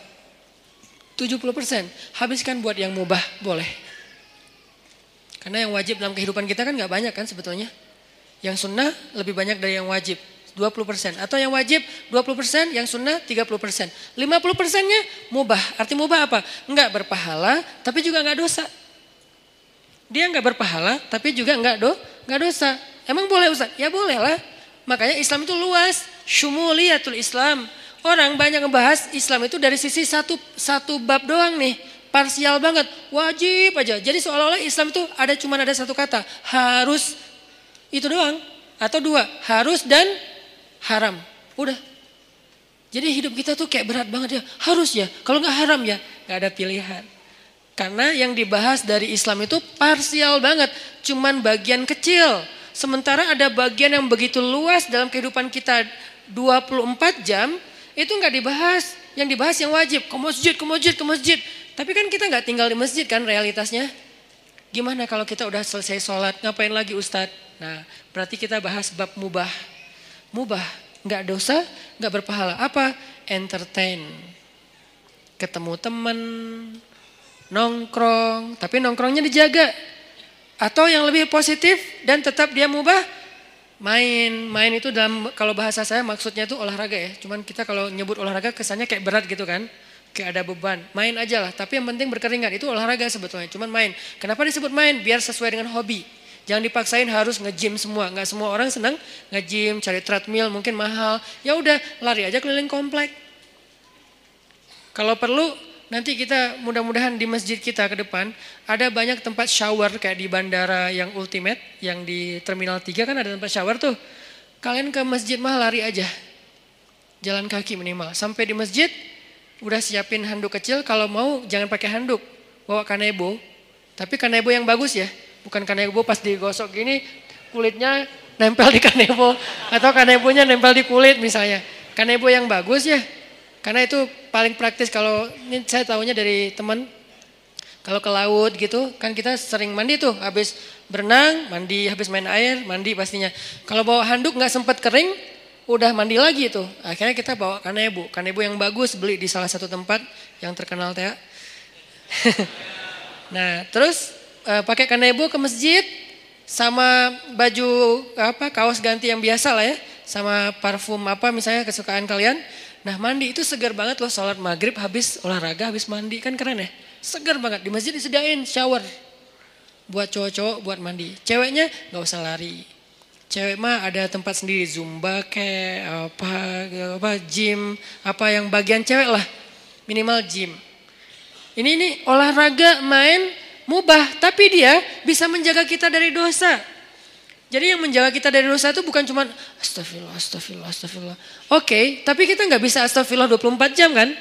70%. 1.19 1.89
Habiskan 2.15 2.63
buat 2.63 2.79
yang 2.79 2.95
mubah, 2.95 3.21
boleh. 3.43 3.82
Karena 5.43 5.67
yang 5.67 5.75
wajib 5.75 5.99
dalam 5.99 6.15
kehidupan 6.15 6.47
kita 6.47 6.63
kan 6.63 6.71
nggak 6.71 6.87
banyak 6.87 7.11
kan 7.11 7.27
sebetulnya. 7.27 7.67
Yang 8.47 8.67
sunnah 8.67 8.95
lebih 9.19 9.35
banyak 9.35 9.59
dari 9.59 9.75
yang 9.83 9.91
wajib. 9.91 10.17
20%. 10.55 11.19
Atau 11.19 11.41
yang 11.41 11.51
wajib 11.51 11.83
20%, 12.13 12.77
yang 12.77 12.87
sunnah 12.87 13.19
30%. 13.25 13.91
50%-nya 14.15 15.01
mubah. 15.33 15.59
Arti 15.81 15.99
mubah 15.99 16.31
apa? 16.31 16.39
Enggak 16.69 16.93
berpahala, 16.95 17.65
tapi 17.83 18.05
juga 18.05 18.23
enggak 18.23 18.39
dosa. 18.39 18.65
Dia 20.13 20.29
enggak 20.29 20.53
berpahala, 20.53 21.01
tapi 21.09 21.33
juga 21.33 21.57
enggak 21.57 21.81
do, 21.81 21.91
enggak 22.29 22.41
dosa. 22.45 22.77
Emang 23.09 23.27
boleh 23.27 23.51
Ustaz? 23.51 23.73
Ya 23.81 23.89
boleh 23.89 24.21
lah. 24.21 24.39
Makanya 24.85 25.19
Islam 25.19 25.43
itu 25.49 25.57
luas. 25.57 26.07
Syumuliyatul 26.29 27.19
Islam. 27.19 27.67
Orang 28.03 28.35
banyak 28.35 28.63
ngebahas 28.63 29.15
Islam 29.15 29.47
itu 29.47 29.57
dari 29.63 29.79
sisi 29.79 30.03
satu 30.03 30.35
satu 30.59 30.99
bab 30.99 31.23
doang 31.23 31.55
nih 31.55 31.79
parsial 32.13 32.61
banget, 32.61 32.85
wajib 33.09 33.73
aja. 33.81 33.97
Jadi 33.99 34.21
seolah-olah 34.21 34.61
Islam 34.61 34.93
itu 34.93 35.03
ada 35.17 35.33
cuma 35.35 35.57
ada 35.57 35.73
satu 35.73 35.97
kata, 35.97 36.21
harus 36.53 37.17
itu 37.89 38.05
doang 38.07 38.37
atau 38.77 39.01
dua, 39.01 39.25
harus 39.49 39.83
dan 39.89 40.05
haram. 40.85 41.17
Udah. 41.57 41.77
Jadi 42.93 43.09
hidup 43.09 43.33
kita 43.33 43.57
tuh 43.57 43.65
kayak 43.73 43.89
berat 43.89 44.09
banget 44.13 44.39
ya, 44.39 44.43
harus 44.69 44.93
ya. 44.93 45.09
Kalau 45.25 45.41
nggak 45.41 45.57
haram 45.65 45.81
ya, 45.81 45.97
nggak 46.29 46.37
ada 46.45 46.51
pilihan. 46.53 47.05
Karena 47.73 48.13
yang 48.13 48.37
dibahas 48.37 48.85
dari 48.85 49.17
Islam 49.17 49.49
itu 49.49 49.57
parsial 49.81 50.45
banget, 50.45 50.69
cuman 51.01 51.41
bagian 51.41 51.89
kecil. 51.89 52.45
Sementara 52.77 53.33
ada 53.33 53.49
bagian 53.49 53.97
yang 53.97 54.05
begitu 54.13 54.45
luas 54.45 54.89
dalam 54.93 55.09
kehidupan 55.09 55.49
kita 55.49 55.89
24 56.29 57.25
jam, 57.25 57.57
itu 57.97 58.13
nggak 58.13 58.33
dibahas. 58.33 58.93
Yang 59.17 59.29
dibahas 59.37 59.57
yang 59.61 59.73
wajib, 59.73 60.01
ke 60.09 60.17
masjid, 60.17 60.55
ke 60.57 60.65
masjid, 60.65 60.93
ke 60.97 61.05
masjid. 61.05 61.39
Tapi 61.73 61.91
kan 61.97 62.07
kita 62.13 62.29
nggak 62.29 62.45
tinggal 62.45 62.69
di 62.69 62.77
masjid 62.77 63.09
kan 63.09 63.25
realitasnya. 63.25 63.89
Gimana 64.73 65.05
kalau 65.09 65.25
kita 65.25 65.45
udah 65.45 65.61
selesai 65.65 66.01
sholat, 66.01 66.35
ngapain 66.41 66.73
lagi 66.73 66.97
Ustadz? 66.97 67.33
Nah, 67.61 67.85
berarti 68.13 68.41
kita 68.41 68.61
bahas 68.61 68.93
bab 68.93 69.13
mubah. 69.17 69.49
Mubah, 70.33 70.65
nggak 71.05 71.23
dosa, 71.29 71.61
nggak 72.01 72.13
berpahala. 72.21 72.57
Apa? 72.57 72.97
Entertain. 73.29 74.01
Ketemu 75.37 75.77
temen, 75.77 76.19
nongkrong, 77.53 78.57
tapi 78.57 78.81
nongkrongnya 78.81 79.21
dijaga. 79.25 79.73
Atau 80.57 80.89
yang 80.89 81.05
lebih 81.05 81.29
positif 81.29 81.77
dan 82.09 82.25
tetap 82.25 82.53
dia 82.57 82.69
mubah, 82.69 83.01
main. 83.81 84.33
Main 84.49 84.73
itu 84.77 84.89
dalam 84.89 85.29
kalau 85.37 85.53
bahasa 85.53 85.85
saya 85.85 86.01
maksudnya 86.01 86.49
itu 86.49 86.57
olahraga 86.57 86.97
ya. 86.97 87.13
Cuman 87.21 87.45
kita 87.45 87.69
kalau 87.69 87.93
nyebut 87.93 88.17
olahraga 88.17 88.57
kesannya 88.57 88.89
kayak 88.89 89.05
berat 89.05 89.25
gitu 89.29 89.45
kan 89.45 89.69
kayak 90.13 90.37
ada 90.37 90.43
beban. 90.45 90.79
Main 90.93 91.17
aja 91.17 91.43
lah, 91.43 91.53
tapi 91.53 91.81
yang 91.81 91.89
penting 91.89 92.13
berkeringat. 92.13 92.53
Itu 92.57 92.69
olahraga 92.69 93.09
sebetulnya, 93.09 93.49
cuman 93.49 93.69
main. 93.73 93.91
Kenapa 94.21 94.45
disebut 94.45 94.71
main? 94.71 95.01
Biar 95.01 95.19
sesuai 95.19 95.57
dengan 95.59 95.73
hobi. 95.73 96.05
Jangan 96.43 96.63
dipaksain 96.63 97.07
harus 97.07 97.39
nge-gym 97.39 97.79
semua. 97.79 98.11
Nggak 98.11 98.29
semua 98.29 98.51
orang 98.51 98.69
senang 98.69 98.95
nge-gym, 99.31 99.81
cari 99.81 100.03
treadmill, 100.03 100.51
mungkin 100.51 100.77
mahal. 100.77 101.23
Ya 101.47 101.57
udah, 101.57 101.79
lari 102.03 102.27
aja 102.27 102.39
keliling 102.43 102.69
komplek. 102.69 103.15
Kalau 104.93 105.17
perlu, 105.17 105.55
nanti 105.89 106.19
kita 106.19 106.61
mudah-mudahan 106.61 107.17
di 107.17 107.25
masjid 107.25 107.57
kita 107.57 107.89
ke 107.89 107.97
depan, 108.05 108.35
ada 108.69 108.93
banyak 108.93 109.25
tempat 109.25 109.49
shower 109.49 109.97
kayak 109.97 110.19
di 110.21 110.27
bandara 110.29 110.93
yang 110.93 111.15
ultimate, 111.17 111.61
yang 111.81 112.05
di 112.05 112.43
Terminal 112.45 112.83
3 112.83 113.09
kan 113.09 113.17
ada 113.17 113.33
tempat 113.33 113.49
shower 113.49 113.81
tuh. 113.81 113.97
Kalian 114.61 114.91
ke 114.95 115.01
masjid 115.07 115.39
mah 115.39 115.59
lari 115.59 115.81
aja. 115.81 116.07
Jalan 117.23 117.47
kaki 117.47 117.79
minimal. 117.79 118.11
Sampai 118.19 118.51
di 118.51 118.55
masjid, 118.55 118.91
udah 119.63 119.81
siapin 119.81 120.27
handuk 120.27 120.53
kecil, 120.53 120.83
kalau 120.83 121.07
mau 121.07 121.41
jangan 121.47 121.71
pakai 121.71 121.89
handuk, 121.89 122.21
bawa 122.67 122.83
kanebo. 122.83 123.39
Tapi 123.95 124.19
kanebo 124.19 124.51
yang 124.51 124.67
bagus 124.67 124.99
ya, 124.99 125.07
bukan 125.47 125.63
kanebo 125.63 126.03
pas 126.03 126.19
digosok 126.19 126.75
gini 126.75 127.01
kulitnya 127.55 128.05
nempel 128.37 128.69
di 128.75 128.81
kanebo. 128.83 129.39
Atau 129.71 129.95
kanebonya 129.95 130.43
nempel 130.43 130.75
di 130.75 130.83
kulit 130.85 131.23
misalnya. 131.23 131.63
Kanebo 131.93 132.27
yang 132.27 132.49
bagus 132.49 132.89
ya, 132.89 132.99
karena 133.63 133.87
itu 133.87 134.09
paling 134.35 134.59
praktis 134.59 134.91
kalau 134.91 135.31
ini 135.47 135.63
saya 135.69 135.87
tahunya 135.87 136.13
dari 136.13 136.51
teman. 136.53 136.89
Kalau 137.83 137.99
ke 137.99 138.11
laut 138.15 138.55
gitu 138.55 138.95
kan 138.95 139.11
kita 139.11 139.35
sering 139.35 139.75
mandi 139.75 139.99
tuh. 139.99 140.15
Habis 140.23 140.55
berenang 140.87 141.51
mandi. 141.51 141.91
Habis 141.91 142.07
main 142.11 142.27
air 142.31 142.63
mandi 142.63 142.95
pastinya. 142.95 143.27
Kalau 143.67 143.83
bawa 143.83 144.07
handuk 144.07 144.39
nggak 144.39 144.51
sempat 144.55 144.79
kering 144.79 145.11
udah 145.67 145.91
mandi 145.95 146.19
lagi 146.19 146.51
tuh. 146.51 146.67
Akhirnya 146.83 147.15
kita 147.15 147.39
bawa 147.39 147.63
kanebo, 147.63 148.09
kanebo 148.11 148.43
yang 148.43 148.59
bagus 148.59 148.99
beli 148.99 149.19
di 149.19 149.31
salah 149.31 149.47
satu 149.47 149.71
tempat 149.71 150.03
yang 150.43 150.53
terkenal 150.57 150.91
teh. 150.95 151.07
nah, 153.35 153.65
terus 153.71 154.13
uh, 154.45 154.63
pakai 154.67 154.91
kanebo 154.91 155.31
ke 155.31 155.39
masjid 155.39 155.85
sama 156.45 157.15
baju 157.33 158.03
apa 158.19 158.51
kaos 158.53 158.83
ganti 158.83 159.09
yang 159.09 159.23
biasa 159.23 159.55
lah 159.55 159.65
ya, 159.65 159.77
sama 160.05 160.53
parfum 160.59 161.01
apa 161.07 161.31
misalnya 161.31 161.63
kesukaan 161.63 162.05
kalian. 162.05 162.37
Nah, 162.83 162.99
mandi 162.99 163.31
itu 163.31 163.47
segar 163.47 163.71
banget 163.79 164.03
loh 164.03 164.11
sholat 164.11 164.43
maghrib 164.43 164.75
habis 164.75 165.23
olahraga 165.23 165.71
habis 165.71 165.87
mandi 165.87 166.19
kan 166.19 166.35
keren 166.35 166.67
ya. 166.67 166.69
Segar 166.99 167.39
banget. 167.39 167.63
Di 167.63 167.71
masjid 167.71 167.95
disediain 167.95 168.43
shower. 168.43 168.83
Buat 169.87 170.11
cowok-cowok 170.11 170.57
buat 170.67 170.79
mandi. 170.83 171.15
Ceweknya 171.23 171.71
nggak 171.95 172.03
usah 172.03 172.23
lari. 172.23 172.72
Cewek 173.33 173.57
mah 173.57 173.81
ada 173.89 174.05
tempat 174.13 174.45
sendiri 174.45 174.61
zumba 174.69 175.25
kayak 175.25 176.13
apa 176.13 176.33
apa 177.01 177.11
gym 177.25 177.81
apa 178.05 178.29
yang 178.29 178.53
bagian 178.53 178.85
cewek 178.85 179.09
lah 179.09 179.25
minimal 179.89 180.21
gym. 180.29 180.53
Ini 181.57 181.71
ini 181.81 181.89
olahraga 182.05 182.85
main 182.85 183.33
mubah 183.65 184.21
tapi 184.21 184.53
dia 184.53 184.85
bisa 185.09 185.33
menjaga 185.33 185.65
kita 185.65 185.89
dari 185.89 186.13
dosa. 186.13 186.61
Jadi 187.49 187.73
yang 187.73 187.81
menjaga 187.81 188.13
kita 188.13 188.29
dari 188.29 188.45
dosa 188.45 188.69
itu 188.69 188.85
bukan 188.85 189.01
cuma 189.09 189.25
astagfirullah, 189.65 190.13
astagfirullah, 190.13 190.69
astagfirullah. 190.69 191.17
Oke, 191.57 191.65
okay, 191.65 191.85
tapi 192.05 192.29
kita 192.29 192.45
nggak 192.45 192.61
bisa 192.61 192.85
astagfirullah 192.85 193.33
24 193.33 193.73
jam 193.73 193.97
kan? 193.97 194.13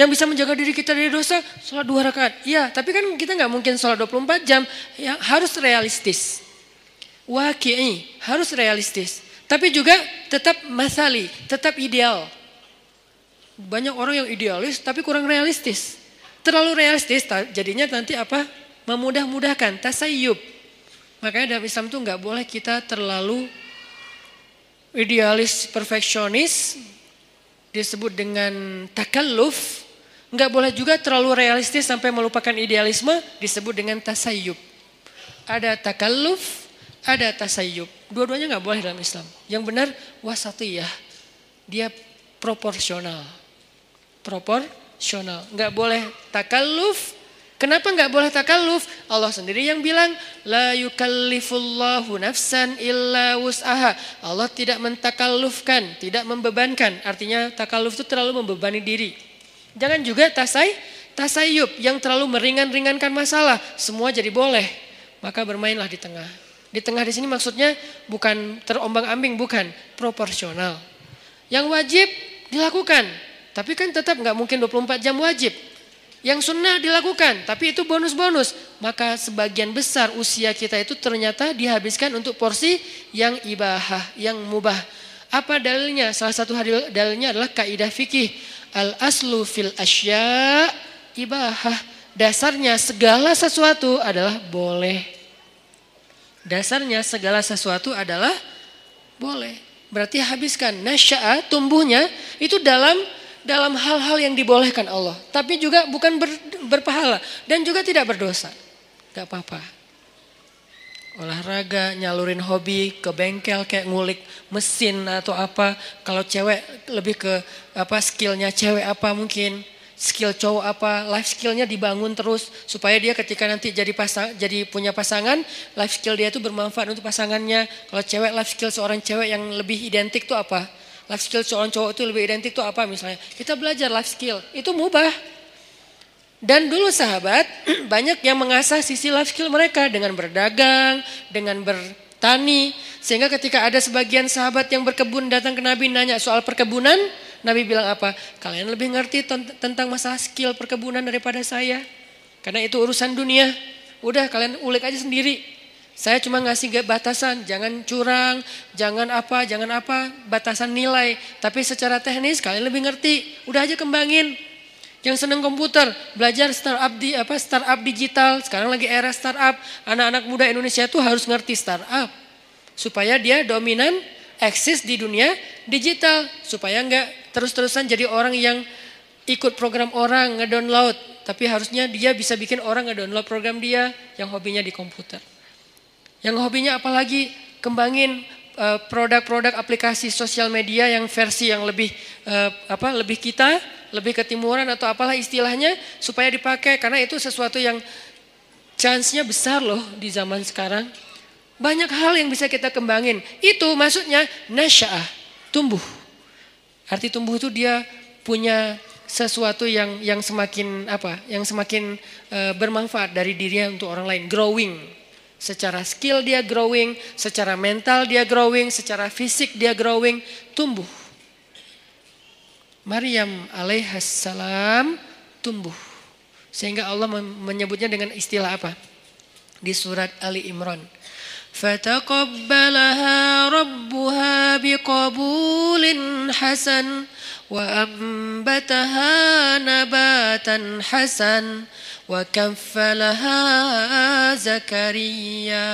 Yang 0.00 0.16
bisa 0.16 0.24
menjaga 0.24 0.56
diri 0.56 0.72
kita 0.72 0.96
dari 0.96 1.12
dosa, 1.12 1.44
sholat 1.60 1.84
dua 1.84 2.08
rakaat. 2.08 2.40
Iya, 2.48 2.72
tapi 2.72 2.96
kan 2.96 3.04
kita 3.20 3.36
nggak 3.36 3.52
mungkin 3.52 3.76
sholat 3.76 4.00
24 4.00 4.48
jam. 4.48 4.64
Ya, 4.96 5.16
harus 5.20 5.56
realistis 5.56 6.45
waki'i, 7.26 8.06
harus 8.22 8.54
realistis. 8.54 9.22
Tapi 9.46 9.70
juga 9.70 9.94
tetap 10.26 10.66
masali, 10.66 11.30
tetap 11.46 11.78
ideal. 11.78 12.26
Banyak 13.56 13.94
orang 13.94 14.24
yang 14.24 14.28
idealis 14.28 14.82
tapi 14.82 15.06
kurang 15.06 15.26
realistis. 15.26 15.98
Terlalu 16.42 16.78
realistis 16.78 17.26
jadinya 17.54 17.86
nanti 17.90 18.14
apa? 18.14 18.46
Memudah-mudahkan, 18.86 19.82
tasayyub. 19.82 20.38
Makanya 21.18 21.58
dalam 21.58 21.64
Islam 21.66 21.90
itu 21.90 21.98
nggak 21.98 22.20
boleh 22.22 22.44
kita 22.46 22.82
terlalu 22.86 23.50
idealis, 24.94 25.66
perfeksionis, 25.70 26.78
disebut 27.74 28.14
dengan 28.14 28.86
takalluf. 28.94 29.86
Nggak 30.30 30.50
boleh 30.50 30.70
juga 30.74 30.98
terlalu 30.98 31.38
realistis 31.38 31.86
sampai 31.86 32.10
melupakan 32.10 32.54
idealisme, 32.54 33.14
disebut 33.38 33.74
dengan 33.74 33.98
tasayyub. 34.02 34.58
Ada 35.46 35.78
takalluf, 35.78 36.65
ada 37.06 37.30
tasayyub. 37.30 37.86
Dua-duanya 38.10 38.58
nggak 38.58 38.64
boleh 38.66 38.80
dalam 38.82 38.98
Islam. 38.98 39.22
Yang 39.46 39.62
benar 39.70 39.88
wasatiyah. 40.26 40.90
Dia 41.70 41.86
proporsional. 42.42 43.22
Proporsional. 44.26 45.46
Nggak 45.54 45.72
boleh 45.72 46.02
takalluf. 46.34 47.14
Kenapa 47.56 47.88
nggak 47.88 48.12
boleh 48.12 48.28
takalluf? 48.28 48.84
Allah 49.08 49.32
sendiri 49.32 49.64
yang 49.64 49.80
bilang 49.80 50.12
la 50.44 50.76
yukallifullahu 50.76 52.20
nafsan 52.20 52.76
illa 52.76 53.40
wus'aha. 53.40 53.96
Allah 54.20 54.50
tidak 54.52 54.76
mentakallufkan, 54.76 55.96
tidak 55.96 56.28
membebankan. 56.28 57.00
Artinya 57.00 57.48
takalluf 57.54 57.96
itu 57.96 58.04
terlalu 58.04 58.44
membebani 58.44 58.84
diri. 58.84 59.16
Jangan 59.72 60.04
juga 60.04 60.28
tasay, 60.28 60.74
tasayyub 61.16 61.80
yang 61.80 61.96
terlalu 61.96 62.28
meringan-ringankan 62.28 63.08
masalah. 63.08 63.56
Semua 63.80 64.12
jadi 64.12 64.28
boleh. 64.28 64.68
Maka 65.24 65.40
bermainlah 65.48 65.88
di 65.88 65.96
tengah. 65.96 66.45
Di 66.70 66.82
tengah 66.84 67.06
di 67.06 67.12
sini 67.14 67.30
maksudnya 67.30 67.72
bukan 68.10 68.60
terombang-ambing, 68.66 69.38
bukan 69.38 69.70
proporsional. 69.96 70.76
Yang 71.46 71.66
wajib 71.70 72.08
dilakukan, 72.50 73.06
tapi 73.56 73.72
kan 73.72 73.88
tetap 73.94 74.18
nggak 74.18 74.36
mungkin 74.36 74.60
24 74.60 75.00
jam 75.00 75.16
wajib. 75.16 75.54
Yang 76.26 76.50
sunnah 76.50 76.82
dilakukan, 76.82 77.46
tapi 77.46 77.70
itu 77.70 77.86
bonus-bonus. 77.86 78.52
Maka 78.82 79.14
sebagian 79.14 79.70
besar 79.70 80.10
usia 80.18 80.50
kita 80.50 80.74
itu 80.76 80.98
ternyata 80.98 81.54
dihabiskan 81.54 82.10
untuk 82.18 82.34
porsi 82.34 82.82
yang 83.14 83.38
ibahah, 83.46 84.02
yang 84.18 84.34
mubah. 84.36 84.76
Apa 85.30 85.62
dalilnya? 85.62 86.10
Salah 86.10 86.34
satu 86.34 86.52
dalilnya 86.90 87.30
adalah 87.30 87.48
kaidah 87.54 87.88
fikih. 87.88 88.34
Al 88.74 88.98
aslu 89.00 89.46
fil 89.46 89.70
asya 89.78 90.68
ibahah. 91.14 91.78
Dasarnya 92.12 92.74
segala 92.76 93.32
sesuatu 93.32 94.02
adalah 94.02 94.36
boleh. 94.50 95.15
Dasarnya 96.46 97.02
segala 97.02 97.42
sesuatu 97.42 97.90
adalah 97.90 98.30
boleh. 99.18 99.58
Berarti 99.90 100.22
habiskan 100.22 100.78
nasya'a 100.86 101.46
tumbuhnya 101.50 102.06
itu 102.38 102.62
dalam 102.62 102.94
dalam 103.42 103.74
hal-hal 103.74 104.18
yang 104.18 104.34
dibolehkan 104.34 104.86
Allah. 104.86 105.14
Tapi 105.34 105.58
juga 105.58 105.86
bukan 105.90 106.22
ber, 106.22 106.30
berpahala 106.70 107.18
dan 107.50 107.66
juga 107.66 107.82
tidak 107.82 108.06
berdosa. 108.06 108.50
Gak 109.14 109.26
apa-apa. 109.26 109.58
Olahraga, 111.16 111.96
nyalurin 111.96 112.44
hobi 112.44 113.00
ke 113.00 113.08
bengkel 113.08 113.64
kayak 113.64 113.88
ngulik 113.88 114.20
mesin 114.52 115.08
atau 115.08 115.32
apa. 115.32 115.72
Kalau 116.04 116.20
cewek 116.22 116.90
lebih 116.92 117.16
ke 117.16 117.34
apa 117.72 117.96
skillnya 118.04 118.52
cewek 118.52 118.84
apa 118.84 119.16
mungkin 119.16 119.64
skill 119.96 120.36
cowok 120.36 120.64
apa, 120.76 121.08
life 121.08 121.32
skillnya 121.32 121.64
dibangun 121.64 122.12
terus 122.12 122.52
supaya 122.68 123.00
dia 123.00 123.16
ketika 123.16 123.48
nanti 123.48 123.72
jadi 123.72 123.96
pasang, 123.96 124.36
jadi 124.36 124.68
punya 124.68 124.92
pasangan, 124.92 125.40
life 125.72 125.94
skill 125.96 126.14
dia 126.20 126.28
itu 126.28 126.36
bermanfaat 126.36 126.92
untuk 126.92 127.02
pasangannya. 127.02 127.64
Kalau 127.88 128.04
cewek 128.04 128.32
life 128.36 128.52
skill 128.52 128.68
seorang 128.68 129.00
cewek 129.00 129.32
yang 129.32 129.42
lebih 129.56 129.80
identik 129.88 130.28
itu 130.28 130.36
apa? 130.36 130.68
Life 131.08 131.24
skill 131.24 131.40
seorang 131.42 131.72
cowok 131.72 131.96
itu 131.96 132.02
lebih 132.04 132.22
identik 132.28 132.52
itu 132.52 132.60
apa 132.60 132.84
misalnya? 132.84 133.16
Kita 133.16 133.56
belajar 133.56 133.88
life 133.88 134.12
skill, 134.12 134.36
itu 134.52 134.68
mubah. 134.76 135.08
Dan 136.44 136.68
dulu 136.68 136.92
sahabat 136.92 137.48
banyak 137.92 138.20
yang 138.20 138.36
mengasah 138.36 138.84
sisi 138.84 139.08
life 139.08 139.32
skill 139.32 139.48
mereka 139.48 139.88
dengan 139.88 140.12
berdagang, 140.12 141.00
dengan 141.32 141.64
bertani. 141.64 142.76
Sehingga 143.00 143.32
ketika 143.32 143.64
ada 143.64 143.80
sebagian 143.80 144.28
sahabat 144.28 144.68
yang 144.68 144.84
berkebun 144.84 145.32
datang 145.32 145.56
ke 145.56 145.62
Nabi 145.64 145.88
nanya 145.88 146.20
soal 146.20 146.44
perkebunan, 146.44 147.00
Nabi 147.44 147.64
bilang 147.64 147.88
apa? 147.88 148.16
Kalian 148.40 148.68
lebih 148.70 148.92
ngerti 148.92 149.26
tentang 149.60 149.86
masalah 149.90 150.16
skill 150.16 150.56
perkebunan 150.56 151.02
daripada 151.04 151.40
saya. 151.42 151.82
Karena 152.40 152.62
itu 152.62 152.78
urusan 152.78 153.12
dunia. 153.18 153.50
Udah 154.00 154.30
kalian 154.30 154.62
ulik 154.62 154.86
aja 154.86 154.96
sendiri. 154.96 155.42
Saya 155.96 156.20
cuma 156.20 156.44
ngasih 156.44 156.68
batasan, 156.84 157.48
jangan 157.48 157.80
curang, 157.88 158.44
jangan 158.76 159.08
apa, 159.08 159.48
jangan 159.48 159.80
apa, 159.80 160.12
batasan 160.28 160.76
nilai. 160.76 161.16
Tapi 161.40 161.64
secara 161.64 161.98
teknis 161.98 162.44
kalian 162.44 162.68
lebih 162.68 162.84
ngerti. 162.84 163.48
Udah 163.48 163.64
aja 163.64 163.74
kembangin. 163.74 164.36
Yang 165.00 165.24
seneng 165.24 165.40
komputer, 165.40 165.88
belajar 166.18 166.52
startup 166.52 166.92
di 167.00 167.16
apa 167.16 167.34
startup 167.40 167.80
digital. 167.80 168.44
Sekarang 168.44 168.68
lagi 168.68 168.84
era 168.84 169.08
startup. 169.08 169.56
Anak-anak 169.88 170.22
muda 170.28 170.44
Indonesia 170.46 170.84
tuh 170.84 171.00
harus 171.00 171.24
ngerti 171.24 171.56
startup 171.56 172.12
supaya 172.76 173.16
dia 173.16 173.42
dominan 173.42 173.96
eksis 174.36 174.84
di 174.84 175.00
dunia 175.00 175.32
digital 175.64 176.28
supaya 176.44 176.84
enggak 176.84 177.08
terus-terusan 177.36 177.84
jadi 177.84 178.08
orang 178.08 178.32
yang 178.32 178.64
ikut 179.28 179.60
program 179.60 179.92
orang 179.92 180.40
ngedownload 180.40 180.96
tapi 181.26 181.44
harusnya 181.50 181.90
dia 181.90 182.16
bisa 182.16 182.38
bikin 182.38 182.62
orang 182.64 182.88
ngedownload 182.88 183.26
program 183.28 183.60
dia 183.60 183.90
yang 184.16 184.30
hobinya 184.32 184.62
di 184.62 184.70
komputer. 184.72 185.18
Yang 186.22 186.38
hobinya 186.38 186.78
apalagi 186.78 187.34
kembangin 187.58 188.22
eh, 188.56 188.78
produk-produk 188.86 189.58
aplikasi 189.58 190.08
sosial 190.08 190.48
media 190.48 190.86
yang 190.86 191.10
versi 191.10 191.50
yang 191.50 191.66
lebih 191.66 191.90
uh, 192.30 192.50
apa 192.70 192.94
lebih 192.94 193.18
kita, 193.18 193.58
lebih 193.90 194.14
ketimuran 194.14 194.64
atau 194.70 194.86
apalah 194.86 195.18
istilahnya 195.18 195.74
supaya 195.98 196.30
dipakai 196.30 196.78
karena 196.78 197.02
itu 197.02 197.18
sesuatu 197.18 197.58
yang 197.58 197.82
chance-nya 198.78 199.26
besar 199.26 199.60
loh 199.60 199.82
di 199.98 200.06
zaman 200.08 200.46
sekarang. 200.46 200.86
Banyak 201.58 201.88
hal 201.88 202.14
yang 202.20 202.28
bisa 202.28 202.46
kita 202.46 202.68
kembangin. 202.68 203.24
Itu 203.40 203.72
maksudnya 203.74 204.28
nasya'ah, 204.52 205.08
tumbuh. 205.50 205.95
Arti 206.86 207.10
tumbuh 207.10 207.34
itu 207.34 207.50
dia 207.50 207.82
punya 208.22 208.78
sesuatu 209.06 209.66
yang 209.66 210.02
yang 210.02 210.22
semakin 210.22 210.86
apa? 210.90 211.18
Yang 211.26 211.54
semakin 211.54 211.98
uh, 212.30 212.52
bermanfaat 212.58 213.14
dari 213.14 213.34
dirinya 213.34 213.74
untuk 213.74 213.90
orang 213.90 214.06
lain, 214.06 214.24
growing. 214.26 214.74
Secara 215.36 215.84
skill 215.84 216.24
dia 216.24 216.40
growing, 216.40 216.96
secara 217.14 217.54
mental 217.54 218.08
dia 218.08 218.24
growing, 218.24 218.72
secara 218.72 219.12
fisik 219.12 219.54
dia 219.58 219.76
growing, 219.76 220.22
tumbuh. 220.56 220.86
Maryam 222.86 223.50
alaihissalam 223.50 224.94
tumbuh. 225.42 225.74
Sehingga 226.54 226.88
Allah 226.88 227.10
menyebutnya 227.20 227.90
dengan 227.90 228.14
istilah 228.14 228.56
apa? 228.56 228.72
Di 229.60 229.74
surat 229.76 230.08
Ali 230.22 230.48
Imran. 230.48 230.80
فتقبلها 231.55 233.49
ربها 233.49 234.57
بقبول 234.57 235.83
حسن 236.33 237.05
وأنبتها 237.49 239.13
نباتا 239.57 240.57
حسن 240.81 241.45
وكفلها 242.09 243.39
Zakaria 244.41 245.67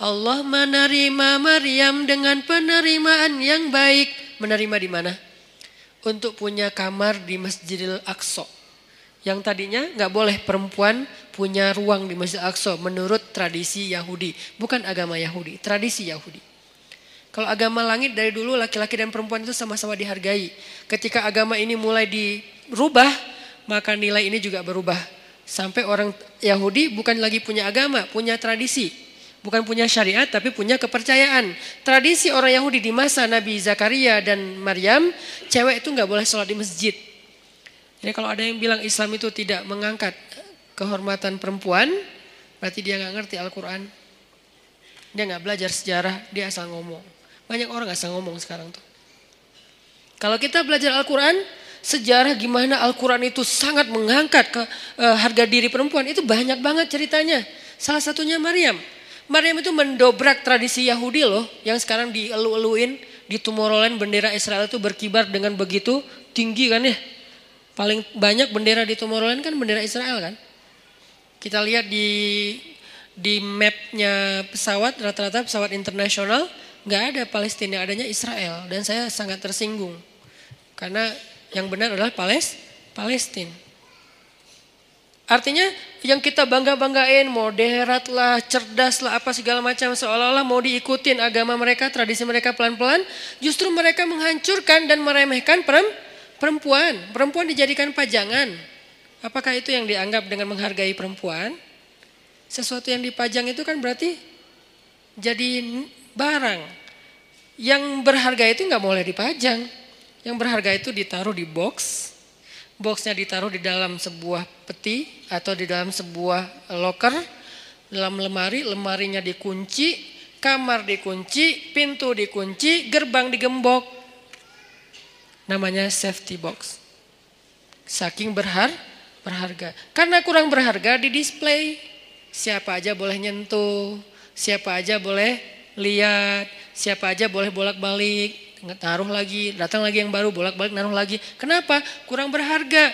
Allah 0.00 0.38
menerima 0.46 1.28
Maryam 1.42 2.06
dengan 2.06 2.40
penerimaan 2.46 3.42
yang 3.42 3.68
baik 3.68 4.08
menerima 4.40 4.76
di 4.78 4.88
mana 4.88 5.12
untuk 6.06 6.38
punya 6.38 6.72
kamar 6.72 7.18
di 7.28 7.36
Masjidil 7.36 8.00
Aqsa 8.08 8.53
yang 9.25 9.41
tadinya 9.41 9.81
nggak 9.97 10.11
boleh 10.13 10.37
perempuan 10.45 11.09
punya 11.33 11.73
ruang 11.73 12.05
di 12.05 12.13
Masjid 12.13 12.39
Aqsa 12.39 12.77
menurut 12.77 13.33
tradisi 13.33 13.89
Yahudi, 13.91 14.37
bukan 14.61 14.85
agama 14.85 15.17
Yahudi, 15.17 15.57
tradisi 15.57 16.07
Yahudi. 16.07 16.39
Kalau 17.33 17.51
agama 17.51 17.83
langit 17.83 18.15
dari 18.15 18.31
dulu 18.31 18.55
laki-laki 18.55 18.95
dan 18.95 19.11
perempuan 19.11 19.43
itu 19.43 19.51
sama-sama 19.51 19.91
dihargai. 19.97 20.55
Ketika 20.87 21.27
agama 21.27 21.59
ini 21.59 21.75
mulai 21.75 22.07
dirubah, 22.07 23.11
maka 23.67 23.91
nilai 23.97 24.23
ini 24.23 24.39
juga 24.39 24.63
berubah. 24.63 24.95
Sampai 25.43 25.83
orang 25.83 26.15
Yahudi 26.39 26.95
bukan 26.95 27.19
lagi 27.19 27.43
punya 27.43 27.67
agama, 27.67 28.07
punya 28.07 28.39
tradisi. 28.39 28.93
Bukan 29.43 29.67
punya 29.67 29.83
syariat 29.85 30.25
tapi 30.25 30.55
punya 30.55 30.79
kepercayaan. 30.79 31.51
Tradisi 31.83 32.31
orang 32.31 32.55
Yahudi 32.55 32.79
di 32.79 32.95
masa 32.95 33.27
Nabi 33.27 33.59
Zakaria 33.59 34.23
dan 34.23 34.55
Maryam, 34.57 35.11
cewek 35.51 35.83
itu 35.83 35.91
nggak 35.91 36.07
boleh 36.07 36.23
sholat 36.23 36.47
di 36.47 36.55
masjid. 36.55 36.95
Jadi 38.05 38.13
kalau 38.13 38.29
ada 38.29 38.45
yang 38.45 38.61
bilang 38.61 38.85
Islam 38.85 39.17
itu 39.17 39.33
tidak 39.33 39.65
mengangkat 39.65 40.13
kehormatan 40.77 41.41
perempuan, 41.41 41.89
berarti 42.61 42.85
dia 42.85 43.01
nggak 43.01 43.13
ngerti 43.17 43.41
Al-Quran. 43.41 43.81
Dia 45.09 45.25
nggak 45.25 45.41
belajar 45.41 45.73
sejarah, 45.73 46.13
dia 46.29 46.45
asal 46.45 46.69
ngomong. 46.69 47.01
Banyak 47.49 47.65
orang 47.65 47.89
asal 47.89 48.13
ngomong 48.13 48.37
sekarang 48.37 48.69
tuh. 48.69 48.83
Kalau 50.21 50.37
kita 50.37 50.61
belajar 50.61 50.93
Al-Quran, 51.01 51.33
sejarah 51.81 52.37
gimana 52.37 52.85
Al-Quran 52.85 53.25
itu 53.25 53.41
sangat 53.41 53.89
mengangkat 53.89 54.53
ke 54.53 54.61
uh, 55.01 55.17
harga 55.17 55.49
diri 55.49 55.73
perempuan, 55.73 56.05
itu 56.05 56.21
banyak 56.21 56.61
banget 56.61 56.93
ceritanya. 56.93 57.41
Salah 57.81 58.05
satunya 58.05 58.37
Maryam. 58.37 58.77
Maryam 59.25 59.57
itu 59.65 59.73
mendobrak 59.73 60.45
tradisi 60.45 60.85
Yahudi 60.93 61.25
loh, 61.25 61.49
yang 61.65 61.81
sekarang 61.81 62.13
dielu-eluin 62.13 63.01
di 63.25 63.41
Tomorrowland 63.41 63.97
bendera 63.97 64.29
Israel 64.29 64.69
itu 64.69 64.77
berkibar 64.77 65.25
dengan 65.25 65.57
begitu 65.57 66.05
tinggi 66.37 66.69
kan 66.69 66.85
ya. 66.85 66.93
Paling 67.75 68.01
banyak 68.15 68.55
bendera 68.55 68.87
di 68.87 68.95
Tomorrowland 68.95 69.43
kan 69.43 69.53
bendera 69.59 69.83
Israel 69.83 70.23
kan. 70.23 70.35
Kita 71.43 71.59
lihat 71.61 71.91
di 71.91 72.07
di 73.15 73.39
mapnya 73.39 74.43
pesawat 74.51 74.99
rata-rata 74.99 75.47
pesawat 75.47 75.71
internasional 75.71 76.51
nggak 76.83 77.03
ada 77.15 77.23
Palestina 77.23 77.79
adanya 77.79 78.03
Israel 78.03 78.67
dan 78.67 78.83
saya 78.83 79.07
sangat 79.07 79.39
tersinggung 79.39 79.95
karena 80.75 81.15
yang 81.55 81.71
benar 81.71 81.95
adalah 81.95 82.11
Pales 82.11 82.59
Palestina. 82.91 83.51
Artinya 85.25 85.65
yang 86.05 86.21
kita 86.21 86.45
bangga-banggain 86.45 87.25
moderat 87.25 88.05
lah, 88.13 88.37
cerdas 88.45 89.01
lah, 89.01 89.17
apa 89.17 89.33
segala 89.33 89.57
macam 89.57 89.89
seolah-olah 89.97 90.45
mau 90.45 90.61
diikutin 90.61 91.17
agama 91.17 91.57
mereka, 91.57 91.89
tradisi 91.89 92.21
mereka 92.21 92.53
pelan-pelan, 92.53 93.01
justru 93.41 93.73
mereka 93.73 94.05
menghancurkan 94.05 94.85
dan 94.85 95.01
meremehkan 95.01 95.65
perempuan. 95.65 96.04
Perempuan 96.37 97.45
dijadikan 97.47 97.95
pajangan. 97.95 98.51
Apakah 99.23 99.57
itu 99.57 99.73
yang 99.73 99.89
dianggap 99.89 100.27
dengan 100.29 100.51
menghargai 100.51 100.93
perempuan? 100.93 101.55
Sesuatu 102.45 102.93
yang 102.93 103.01
dipajang 103.01 103.49
itu 103.49 103.65
kan 103.65 103.81
berarti 103.81 104.19
jadi 105.17 105.63
barang. 106.13 106.61
Yang 107.55 107.83
berharga 108.03 108.45
itu 108.51 108.67
nggak 108.67 108.83
boleh 108.83 109.01
dipajang. 109.07 109.65
Yang 110.21 110.35
berharga 110.35 110.75
itu 110.75 110.89
ditaruh 110.91 111.31
di 111.31 111.47
box, 111.47 112.11
boxnya 112.75 113.15
ditaruh 113.15 113.47
di 113.47 113.63
dalam 113.63 113.95
sebuah 113.95 114.43
peti 114.67 115.25
atau 115.31 115.55
di 115.55 115.63
dalam 115.63 115.89
sebuah 115.89 116.75
locker, 116.75 117.15
dalam 117.87 118.19
lemari, 118.19 118.67
lemarinya 118.67 119.23
dikunci, 119.23 120.03
kamar 120.43 120.83
dikunci, 120.83 121.71
pintu 121.71 122.11
dikunci, 122.11 122.91
gerbang 122.91 123.31
digembok. 123.31 123.94
Namanya 125.45 125.89
safety 125.93 126.37
box. 126.37 126.81
Saking 127.85 128.33
berhar, 128.33 128.73
berharga. 129.21 129.73
Karena 129.93 130.21
kurang 130.25 130.49
berharga 130.49 130.97
di 130.97 131.13
display. 131.13 131.77
Siapa 132.33 132.81
aja 132.81 132.91
boleh 132.91 133.15
nyentuh, 133.15 133.95
siapa 134.35 134.75
aja 134.75 134.99
boleh 134.99 135.39
lihat, 135.79 136.51
siapa 136.75 137.15
aja 137.15 137.31
boleh 137.31 137.47
bolak-balik, 137.47 138.35
taruh 138.81 139.07
lagi, 139.07 139.53
datang 139.55 139.85
lagi 139.85 140.01
yang 140.03 140.11
baru, 140.11 140.33
bolak-balik 140.33 140.73
naruh 140.73 140.91
lagi. 140.91 141.21
Kenapa? 141.39 141.79
Kurang 142.09 142.33
berharga. 142.33 142.91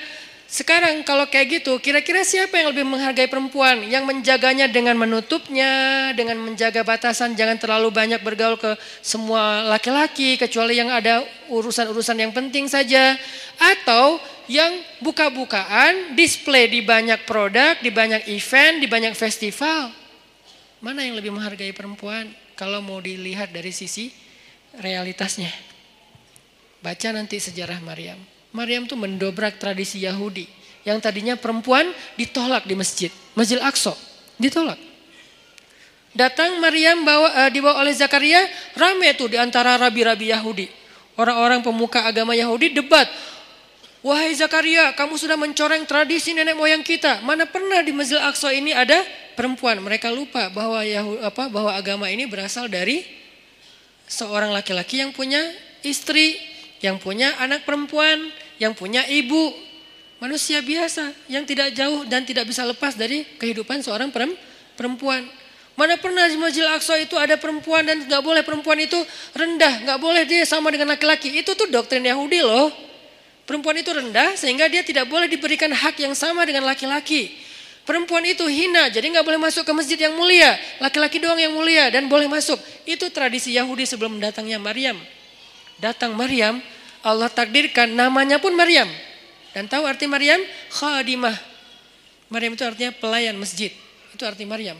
Sekarang 0.51 0.99
kalau 1.07 1.31
kayak 1.31 1.63
gitu, 1.63 1.79
kira-kira 1.79 2.27
siapa 2.27 2.59
yang 2.59 2.75
lebih 2.75 2.83
menghargai 2.83 3.31
perempuan? 3.31 3.87
Yang 3.87 4.03
menjaganya 4.03 4.67
dengan 4.67 4.99
menutupnya, 4.99 6.11
dengan 6.11 6.35
menjaga 6.43 6.83
batasan, 6.83 7.39
jangan 7.39 7.55
terlalu 7.55 7.87
banyak 7.87 8.19
bergaul 8.19 8.59
ke 8.59 8.75
semua 8.99 9.63
laki-laki, 9.71 10.35
kecuali 10.35 10.75
yang 10.75 10.91
ada 10.91 11.23
urusan-urusan 11.47 12.19
yang 12.19 12.35
penting 12.35 12.67
saja. 12.67 13.15
Atau 13.63 14.19
yang 14.51 14.75
buka-bukaan, 14.99 16.19
display 16.19 16.67
di 16.67 16.83
banyak 16.83 17.23
produk, 17.23 17.79
di 17.79 17.87
banyak 17.87 18.27
event, 18.27 18.83
di 18.83 18.91
banyak 18.91 19.15
festival. 19.15 19.87
Mana 20.83 21.07
yang 21.07 21.15
lebih 21.15 21.31
menghargai 21.31 21.71
perempuan? 21.71 22.27
Kalau 22.59 22.83
mau 22.83 22.99
dilihat 22.99 23.55
dari 23.55 23.71
sisi 23.71 24.11
realitasnya. 24.75 25.47
Baca 26.83 27.07
nanti 27.15 27.39
sejarah 27.39 27.79
Maryam. 27.79 28.19
Maryam 28.51 28.87
tuh 28.87 28.99
mendobrak 28.99 29.59
tradisi 29.59 30.03
Yahudi. 30.03 30.47
Yang 30.81 30.97
tadinya 31.05 31.35
perempuan 31.37 31.87
ditolak 32.17 32.65
di 32.67 32.73
masjid. 32.75 33.11
Masjid 33.37 33.61
Aqsa 33.61 33.95
ditolak. 34.41 34.79
Datang 36.11 36.59
Maryam 36.59 37.07
bawa, 37.07 37.47
uh, 37.47 37.49
dibawa 37.53 37.79
oleh 37.79 37.95
Zakaria, 37.95 38.43
rame 38.75 39.15
tuh 39.15 39.31
di 39.31 39.37
antara 39.39 39.79
rabi-rabi 39.79 40.35
Yahudi. 40.35 40.67
Orang-orang 41.15 41.63
pemuka 41.63 42.03
agama 42.03 42.35
Yahudi 42.35 42.75
debat. 42.75 43.07
Wahai 44.01 44.33
Zakaria, 44.33 44.91
kamu 44.97 45.13
sudah 45.15 45.37
mencoreng 45.37 45.85
tradisi 45.85 46.33
nenek 46.33 46.57
moyang 46.57 46.81
kita. 46.83 47.21
Mana 47.21 47.45
pernah 47.45 47.79
di 47.85 47.93
Masjid 47.93 48.17
Aqsa 48.19 48.51
ini 48.51 48.73
ada 48.75 48.97
perempuan? 49.37 49.79
Mereka 49.79 50.09
lupa 50.11 50.49
bahwa 50.51 50.81
Yahudi, 50.81 51.21
apa 51.21 51.47
bahwa 51.47 51.71
agama 51.71 52.09
ini 52.09 52.25
berasal 52.27 52.67
dari 52.67 53.05
seorang 54.09 54.51
laki-laki 54.51 54.99
yang 54.99 55.13
punya 55.15 55.39
istri, 55.85 56.35
yang 56.81 56.97
punya 56.97 57.37
anak 57.39 57.63
perempuan, 57.63 58.33
yang 58.61 58.77
punya 58.77 59.01
ibu, 59.09 59.57
manusia 60.21 60.61
biasa 60.61 61.09
yang 61.25 61.41
tidak 61.49 61.73
jauh 61.73 62.05
dan 62.05 62.21
tidak 62.21 62.45
bisa 62.45 62.61
lepas 62.61 62.93
dari 62.93 63.25
kehidupan 63.41 63.81
seorang 63.81 64.13
perempuan. 64.77 65.25
Mana 65.73 65.97
pernah 65.97 66.29
di 66.29 66.37
Masjid 66.37 66.61
Aqsa 66.69 66.93
itu 67.01 67.17
ada 67.17 67.41
perempuan 67.41 67.81
dan 67.81 68.05
nggak 68.05 68.21
boleh 68.21 68.45
perempuan 68.45 68.77
itu 68.77 69.01
rendah, 69.33 69.81
nggak 69.81 69.97
boleh 69.97 70.29
dia 70.29 70.45
sama 70.45 70.69
dengan 70.69 70.93
laki-laki. 70.93 71.41
Itu 71.41 71.57
tuh 71.57 71.65
doktrin 71.73 72.05
Yahudi 72.05 72.45
loh. 72.45 72.69
Perempuan 73.49 73.81
itu 73.81 73.89
rendah 73.89 74.37
sehingga 74.37 74.69
dia 74.69 74.85
tidak 74.85 75.09
boleh 75.09 75.25
diberikan 75.25 75.73
hak 75.73 75.97
yang 75.97 76.13
sama 76.13 76.45
dengan 76.45 76.69
laki-laki. 76.69 77.33
Perempuan 77.81 78.21
itu 78.29 78.45
hina, 78.45 78.93
jadi 78.93 79.09
nggak 79.09 79.25
boleh 79.25 79.41
masuk 79.41 79.65
ke 79.65 79.73
masjid 79.73 79.97
yang 79.97 80.13
mulia. 80.13 80.53
Laki-laki 80.77 81.17
doang 81.17 81.41
yang 81.41 81.49
mulia 81.49 81.89
dan 81.89 82.05
boleh 82.05 82.29
masuk. 82.29 82.61
Itu 82.85 83.09
tradisi 83.09 83.57
Yahudi 83.57 83.89
sebelum 83.89 84.21
datangnya 84.21 84.61
Maryam. 84.61 85.01
Datang 85.81 86.13
Maryam, 86.13 86.61
Allah 87.01 87.29
takdirkan 87.29 87.89
namanya 87.89 88.37
pun 88.37 88.53
Maryam. 88.53 88.89
Dan 89.51 89.67
tahu 89.67 89.83
arti 89.83 90.07
Maryam? 90.07 90.39
Khadimah. 90.71 91.35
Maryam 92.31 92.55
itu 92.55 92.63
artinya 92.63 92.93
pelayan 92.95 93.35
masjid. 93.35 93.73
Itu 94.15 94.23
arti 94.23 94.47
Maryam. 94.47 94.79